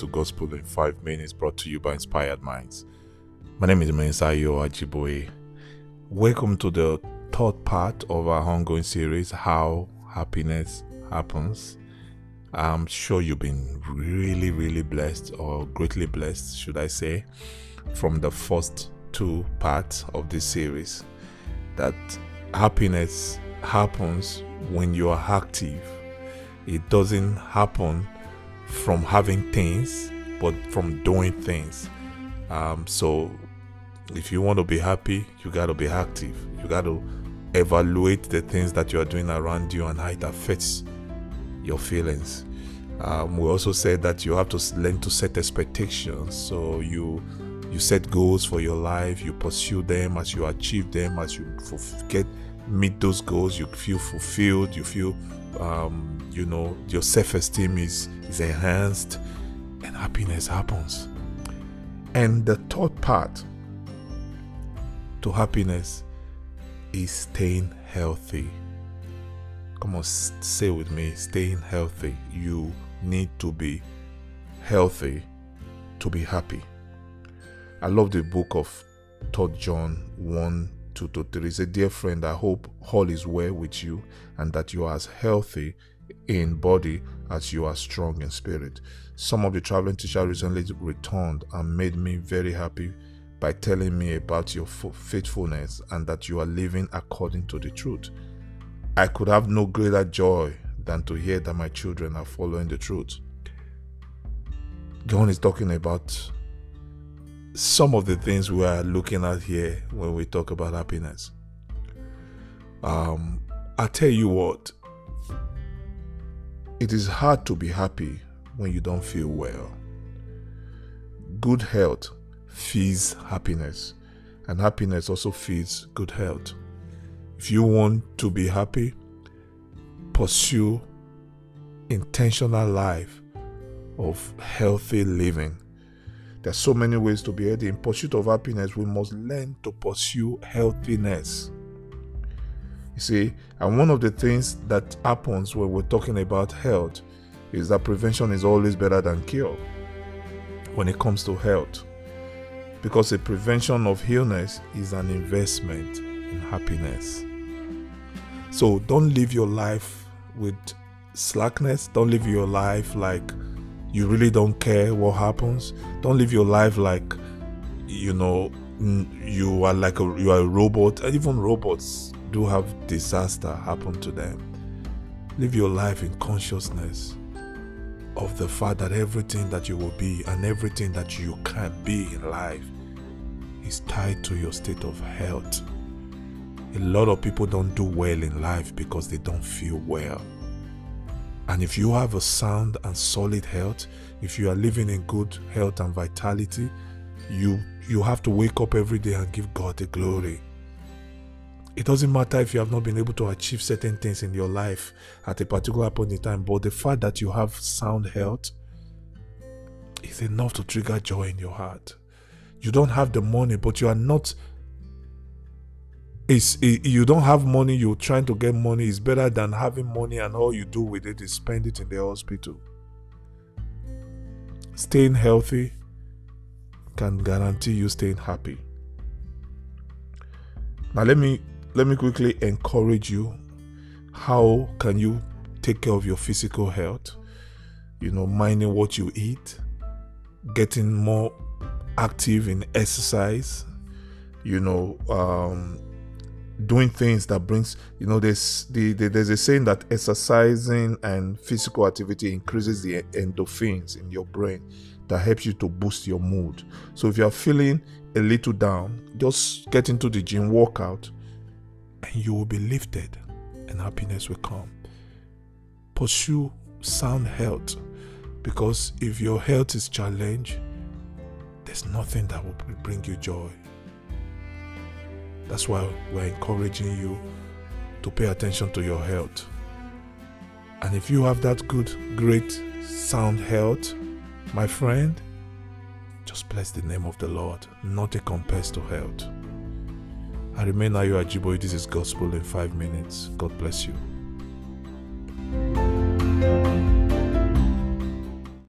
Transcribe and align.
to 0.00 0.06
Gospel 0.06 0.54
in 0.54 0.64
5 0.64 1.02
Minutes 1.02 1.34
brought 1.34 1.58
to 1.58 1.68
you 1.68 1.78
by 1.78 1.92
Inspired 1.92 2.40
Minds. 2.40 2.86
My 3.58 3.66
name 3.66 3.82
is 3.82 3.90
Mensayo 3.90 4.66
Ajiboye. 4.66 5.28
Welcome 6.08 6.56
to 6.56 6.70
the 6.70 6.98
third 7.32 7.62
part 7.66 8.04
of 8.04 8.26
our 8.26 8.40
ongoing 8.40 8.82
series, 8.82 9.30
How 9.30 9.90
Happiness 10.08 10.84
Happens. 11.10 11.76
I'm 12.54 12.86
sure 12.86 13.20
you've 13.20 13.40
been 13.40 13.82
really, 13.90 14.50
really 14.50 14.80
blessed 14.80 15.34
or 15.38 15.66
greatly 15.66 16.06
blessed, 16.06 16.56
should 16.56 16.78
I 16.78 16.86
say, 16.86 17.26
from 17.92 18.20
the 18.20 18.30
first 18.30 18.92
two 19.12 19.44
parts 19.58 20.06
of 20.14 20.30
this 20.30 20.46
series. 20.46 21.04
That 21.76 21.94
happiness 22.54 23.38
happens 23.60 24.44
when 24.70 24.94
you 24.94 25.10
are 25.10 25.22
active, 25.28 25.82
it 26.66 26.88
doesn't 26.88 27.36
happen 27.36 28.08
from 28.70 29.02
having 29.02 29.50
things, 29.52 30.10
but 30.40 30.54
from 30.72 31.02
doing 31.02 31.32
things. 31.42 31.88
Um, 32.48 32.86
so, 32.86 33.30
if 34.14 34.32
you 34.32 34.40
want 34.40 34.58
to 34.58 34.64
be 34.64 34.78
happy, 34.78 35.26
you 35.44 35.50
got 35.50 35.66
to 35.66 35.74
be 35.74 35.86
active. 35.86 36.36
You 36.60 36.68
got 36.68 36.84
to 36.84 37.02
evaluate 37.54 38.24
the 38.24 38.40
things 38.42 38.72
that 38.72 38.92
you 38.92 39.00
are 39.00 39.04
doing 39.04 39.30
around 39.30 39.72
you 39.72 39.86
and 39.86 39.98
how 39.98 40.08
it 40.08 40.22
affects 40.22 40.84
your 41.62 41.78
feelings. 41.78 42.44
Um, 43.00 43.38
we 43.38 43.48
also 43.48 43.72
said 43.72 44.02
that 44.02 44.24
you 44.26 44.32
have 44.32 44.48
to 44.50 44.74
learn 44.76 45.00
to 45.00 45.10
set 45.10 45.38
expectations. 45.38 46.34
So 46.34 46.80
you 46.80 47.22
you 47.70 47.78
set 47.78 48.10
goals 48.10 48.44
for 48.44 48.60
your 48.60 48.76
life, 48.76 49.22
you 49.22 49.32
pursue 49.32 49.82
them 49.82 50.18
as 50.18 50.34
you 50.34 50.46
achieve 50.46 50.90
them, 50.90 51.18
as 51.20 51.36
you 51.36 51.46
get 52.08 52.26
meet 52.70 53.00
those 53.00 53.20
goals, 53.20 53.58
you 53.58 53.66
feel 53.66 53.98
fulfilled, 53.98 54.74
you 54.74 54.84
feel 54.84 55.16
um, 55.58 56.18
you 56.30 56.46
know 56.46 56.76
your 56.88 57.02
self-esteem 57.02 57.76
is 57.78 58.08
is 58.28 58.40
enhanced 58.40 59.18
and 59.84 59.96
happiness 59.96 60.46
happens. 60.46 61.08
And 62.14 62.44
the 62.44 62.56
third 62.56 63.00
part 63.00 63.44
to 65.22 65.30
happiness 65.30 66.02
is 66.92 67.10
staying 67.10 67.72
healthy. 67.86 68.48
Come 69.80 69.96
on, 69.96 70.02
say 70.04 70.70
with 70.70 70.90
me, 70.90 71.14
staying 71.14 71.60
healthy. 71.62 72.16
You 72.32 72.72
need 73.02 73.30
to 73.38 73.52
be 73.52 73.82
healthy 74.62 75.22
to 76.00 76.10
be 76.10 76.24
happy. 76.24 76.62
I 77.82 77.86
love 77.86 78.10
the 78.10 78.22
book 78.22 78.54
of 78.54 78.84
3 79.32 79.48
John 79.58 80.10
1 80.16 80.70
2 80.70 80.79
to 81.08 81.24
3. 81.24 81.50
He 81.50 81.66
Dear 81.66 81.90
friend, 81.90 82.24
I 82.24 82.34
hope 82.34 82.70
all 82.92 83.08
is 83.10 83.26
well 83.26 83.52
with 83.52 83.82
you 83.82 84.02
and 84.38 84.52
that 84.52 84.72
you 84.72 84.84
are 84.84 84.94
as 84.94 85.06
healthy 85.06 85.74
in 86.28 86.54
body 86.54 87.02
as 87.30 87.52
you 87.52 87.64
are 87.64 87.76
strong 87.76 88.20
in 88.22 88.30
spirit. 88.30 88.80
Some 89.16 89.44
of 89.44 89.52
the 89.52 89.60
traveling 89.60 89.96
teachers 89.96 90.26
recently 90.26 90.64
returned 90.80 91.44
and 91.52 91.76
made 91.76 91.96
me 91.96 92.16
very 92.16 92.52
happy 92.52 92.92
by 93.38 93.52
telling 93.52 93.98
me 93.98 94.14
about 94.14 94.54
your 94.54 94.66
faithfulness 94.66 95.80
and 95.90 96.06
that 96.06 96.28
you 96.28 96.40
are 96.40 96.46
living 96.46 96.88
according 96.92 97.46
to 97.46 97.58
the 97.58 97.70
truth. 97.70 98.10
I 98.96 99.06
could 99.06 99.28
have 99.28 99.48
no 99.48 99.66
greater 99.66 100.04
joy 100.04 100.54
than 100.84 101.02
to 101.04 101.14
hear 101.14 101.40
that 101.40 101.54
my 101.54 101.68
children 101.68 102.16
are 102.16 102.24
following 102.24 102.68
the 102.68 102.78
truth. 102.78 103.18
John 105.06 105.28
is 105.28 105.38
talking 105.38 105.72
about 105.72 106.30
some 107.54 107.94
of 107.94 108.04
the 108.04 108.16
things 108.16 108.50
we 108.50 108.64
are 108.64 108.82
looking 108.82 109.24
at 109.24 109.42
here 109.42 109.82
when 109.90 110.14
we 110.14 110.24
talk 110.24 110.50
about 110.50 110.72
happiness. 110.72 111.30
Um, 112.82 113.42
I 113.78 113.86
tell 113.88 114.08
you 114.08 114.28
what, 114.28 114.70
it 116.78 116.92
is 116.92 117.06
hard 117.06 117.44
to 117.46 117.56
be 117.56 117.68
happy 117.68 118.20
when 118.56 118.72
you 118.72 118.80
don't 118.80 119.04
feel 119.04 119.28
well. 119.28 119.72
Good 121.40 121.62
health 121.62 122.10
feeds 122.46 123.14
happiness, 123.26 123.94
and 124.48 124.60
happiness 124.60 125.10
also 125.10 125.30
feeds 125.30 125.86
good 125.94 126.10
health. 126.10 126.52
If 127.38 127.50
you 127.50 127.62
want 127.62 128.18
to 128.18 128.30
be 128.30 128.46
happy, 128.48 128.94
pursue 130.12 130.80
intentional 131.88 132.68
life 132.68 133.20
of 133.98 134.32
healthy 134.38 135.04
living. 135.04 135.56
There's 136.42 136.56
so 136.56 136.72
many 136.72 136.96
ways 136.96 137.20
to 137.22 137.32
be 137.32 137.48
healthy. 137.48 137.68
In 137.68 137.76
pursuit 137.76 138.14
of 138.14 138.26
happiness, 138.26 138.76
we 138.76 138.86
must 138.86 139.12
learn 139.12 139.56
to 139.62 139.72
pursue 139.72 140.38
healthiness. 140.42 141.50
You 142.94 143.00
see, 143.00 143.34
and 143.58 143.78
one 143.78 143.90
of 143.90 144.00
the 144.00 144.10
things 144.10 144.56
that 144.68 144.96
happens 145.04 145.54
when 145.54 145.70
we're 145.70 145.82
talking 145.82 146.18
about 146.18 146.52
health 146.52 147.02
is 147.52 147.68
that 147.68 147.84
prevention 147.84 148.32
is 148.32 148.44
always 148.44 148.76
better 148.76 149.00
than 149.00 149.22
cure 149.24 149.56
when 150.74 150.88
it 150.88 150.98
comes 150.98 151.24
to 151.24 151.34
health. 151.34 151.84
Because 152.82 153.12
a 153.12 153.18
prevention 153.18 153.86
of 153.86 154.08
illness 154.10 154.60
is 154.74 154.94
an 154.94 155.10
investment 155.10 155.98
in 155.98 156.40
happiness. 156.40 157.24
So 158.50 158.78
don't 158.80 159.12
live 159.12 159.32
your 159.32 159.46
life 159.46 160.06
with 160.36 160.56
slackness. 161.12 161.88
Don't 161.88 162.10
live 162.10 162.26
your 162.26 162.46
life 162.46 162.94
like 162.94 163.30
you 163.92 164.06
really 164.06 164.30
don't 164.30 164.58
care 164.60 164.94
what 164.94 165.12
happens. 165.12 165.72
Don't 166.00 166.18
live 166.18 166.32
your 166.32 166.44
life 166.44 166.76
like 166.76 167.14
you 167.86 168.14
know 168.14 168.52
you 168.80 169.64
are 169.64 169.74
like 169.74 170.00
a 170.00 170.04
you 170.18 170.30
are 170.30 170.40
a 170.40 170.46
robot. 170.46 171.04
Even 171.04 171.38
robots 171.38 172.12
do 172.30 172.46
have 172.46 172.86
disaster 172.86 173.54
happen 173.54 174.00
to 174.00 174.10
them. 174.10 174.38
Live 175.38 175.54
your 175.54 175.68
life 175.68 176.02
in 176.02 176.14
consciousness 176.18 177.16
of 178.16 178.36
the 178.38 178.48
fact 178.48 178.78
that 178.78 178.92
everything 178.92 179.48
that 179.50 179.68
you 179.68 179.76
will 179.76 179.92
be 179.98 180.22
and 180.26 180.44
everything 180.44 180.92
that 180.92 181.18
you 181.18 181.36
can 181.44 181.72
be 181.84 182.04
in 182.12 182.30
life 182.30 182.64
is 183.64 183.80
tied 183.80 184.22
to 184.24 184.36
your 184.36 184.52
state 184.52 184.84
of 184.84 184.98
health. 185.00 185.62
A 186.76 186.78
lot 186.78 187.08
of 187.08 187.20
people 187.20 187.46
don't 187.46 187.74
do 187.74 187.84
well 187.84 188.22
in 188.22 188.40
life 188.40 188.74
because 188.76 189.08
they 189.08 189.18
don't 189.18 189.44
feel 189.44 189.78
well. 189.86 190.20
And 191.48 191.62
if 191.62 191.76
you 191.76 191.92
have 191.92 192.14
a 192.14 192.20
sound 192.20 192.76
and 192.84 192.96
solid 192.96 193.44
health, 193.44 193.86
if 194.22 194.38
you 194.38 194.50
are 194.50 194.54
living 194.54 194.88
in 194.88 195.02
good 195.02 195.36
health 195.52 195.80
and 195.80 195.94
vitality, 195.94 196.70
you 197.30 197.60
you 197.88 198.02
have 198.02 198.22
to 198.22 198.30
wake 198.30 198.60
up 198.60 198.74
every 198.74 198.98
day 198.98 199.14
and 199.14 199.32
give 199.32 199.52
God 199.52 199.76
the 199.76 199.86
glory. 199.86 200.40
It 201.76 201.86
doesn't 201.86 202.12
matter 202.12 202.40
if 202.40 202.52
you 202.52 202.60
have 202.60 202.70
not 202.70 202.82
been 202.82 202.98
able 202.98 203.14
to 203.14 203.28
achieve 203.30 203.62
certain 203.62 203.96
things 203.96 204.22
in 204.22 204.34
your 204.34 204.48
life 204.48 204.92
at 205.26 205.40
a 205.40 205.46
particular 205.46 205.90
point 205.90 206.12
in 206.12 206.18
time, 206.18 206.42
but 206.42 206.62
the 206.62 206.70
fact 206.70 207.00
that 207.00 207.20
you 207.20 207.30
have 207.30 207.54
sound 207.54 208.06
health 208.06 208.50
is 210.02 210.20
enough 210.20 210.52
to 210.54 210.64
trigger 210.64 211.00
joy 211.00 211.24
in 211.28 211.38
your 211.38 211.52
heart. 211.52 211.94
You 212.60 212.70
don't 212.70 212.90
have 212.90 213.12
the 213.12 213.22
money, 213.22 213.56
but 213.56 213.80
you 213.80 213.88
are 213.88 213.94
not. 213.94 214.34
It's, 216.30 216.58
it, 216.62 216.86
you 216.86 217.04
don't 217.04 217.22
have 217.22 217.44
money, 217.44 217.74
you're 217.74 217.96
trying 217.96 218.24
to 218.26 218.36
get 218.36 218.54
money. 218.54 218.86
It's 218.86 219.00
better 219.00 219.28
than 219.28 219.50
having 219.50 219.86
money 219.86 220.18
and 220.18 220.36
all 220.36 220.54
you 220.54 220.64
do 220.64 220.80
with 220.80 221.04
it 221.04 221.20
is 221.20 221.32
spend 221.32 221.66
it 221.66 221.80
in 221.80 221.88
the 221.88 221.96
hospital. 221.96 222.56
Staying 224.76 225.16
healthy 225.16 225.72
can 226.94 227.18
guarantee 227.18 227.72
you 227.72 227.88
staying 227.88 228.18
happy. 228.18 228.58
Now 230.94 231.02
let 231.02 231.18
me 231.18 231.40
let 231.74 231.88
me 231.88 231.96
quickly 231.96 232.38
encourage 232.42 233.10
you 233.10 233.34
how 234.12 234.68
can 234.78 235.00
you 235.00 235.20
take 235.62 235.80
care 235.80 235.94
of 235.94 236.06
your 236.06 236.16
physical 236.16 236.70
health 236.70 237.10
you 238.00 238.12
know 238.12 238.26
minding 238.26 238.72
what 238.72 238.96
you 238.98 239.10
eat 239.14 239.58
getting 240.54 240.92
more 240.92 241.32
active 241.98 242.48
in 242.48 242.64
exercise 242.74 243.64
you 244.42 244.58
know 244.58 244.98
um, 245.08 245.78
doing 246.66 246.88
things 246.88 247.26
that 247.26 247.40
brings 247.40 247.76
you 247.98 248.06
know 248.06 248.20
there's 248.20 248.66
the, 248.70 248.92
the, 248.92 249.08
there's 249.08 249.30
a 249.30 249.36
saying 249.36 249.64
that 249.64 249.84
exercising 249.90 250.96
and 251.02 251.38
physical 251.40 251.86
activity 251.86 252.32
increases 252.32 252.82
the 252.82 253.02
endorphins 253.12 254.00
in 254.00 254.10
your 254.10 254.26
brain 254.26 254.62
that 255.08 255.18
helps 255.18 255.44
you 255.44 255.52
to 255.52 255.68
boost 255.68 256.06
your 256.06 256.20
mood 256.20 256.62
so 256.94 257.08
if 257.08 257.16
you're 257.16 257.30
feeling 257.30 257.80
a 258.16 258.20
little 258.20 258.52
down 258.52 259.10
just 259.16 259.70
get 259.70 259.88
into 259.88 260.08
the 260.08 260.22
gym 260.22 260.50
workout 260.50 261.10
and 262.02 262.16
you 262.16 262.34
will 262.34 262.44
be 262.44 262.58
lifted 262.58 263.16
and 263.68 263.80
happiness 263.80 264.28
will 264.28 264.36
come. 264.36 264.70
Pursue 265.94 266.52
sound 266.80 267.26
health 267.26 267.76
because 268.42 268.92
if 269.00 269.20
your 269.20 269.40
health 269.40 269.74
is 269.74 269.88
challenged, 269.88 270.58
there's 271.64 271.84
nothing 271.86 272.26
that 272.28 272.44
will 272.44 272.54
bring 272.82 273.04
you 273.04 273.16
joy. 273.16 273.48
That's 275.50 275.68
why 275.68 275.92
we're 276.12 276.26
encouraging 276.26 276.96
you 276.96 277.18
to 278.02 278.10
pay 278.10 278.26
attention 278.26 278.70
to 278.72 278.82
your 278.82 279.02
health. 279.02 279.46
And 280.82 280.94
if 280.94 281.10
you 281.10 281.24
have 281.24 281.42
that 281.42 281.66
good, 281.66 281.92
great, 282.16 282.62
sound 282.84 283.40
health, 283.40 283.94
my 284.54 284.68
friend, 284.68 285.20
just 286.24 286.48
bless 286.48 286.70
the 286.70 286.82
name 286.82 287.04
of 287.04 287.18
the 287.18 287.26
Lord. 287.26 287.66
Nothing 287.82 288.22
compares 288.24 288.70
to 288.70 288.80
health. 288.80 289.24
I 290.56 290.62
remain 290.62 290.92
Ayo 290.92 291.22
Ajiboye. 291.24 291.60
This 291.60 291.72
is 291.72 291.84
Gospel 291.84 292.32
in 292.32 292.44
5 292.44 292.76
minutes. 292.76 293.30
God 293.36 293.56
bless 293.58 293.86
you. 293.86 293.94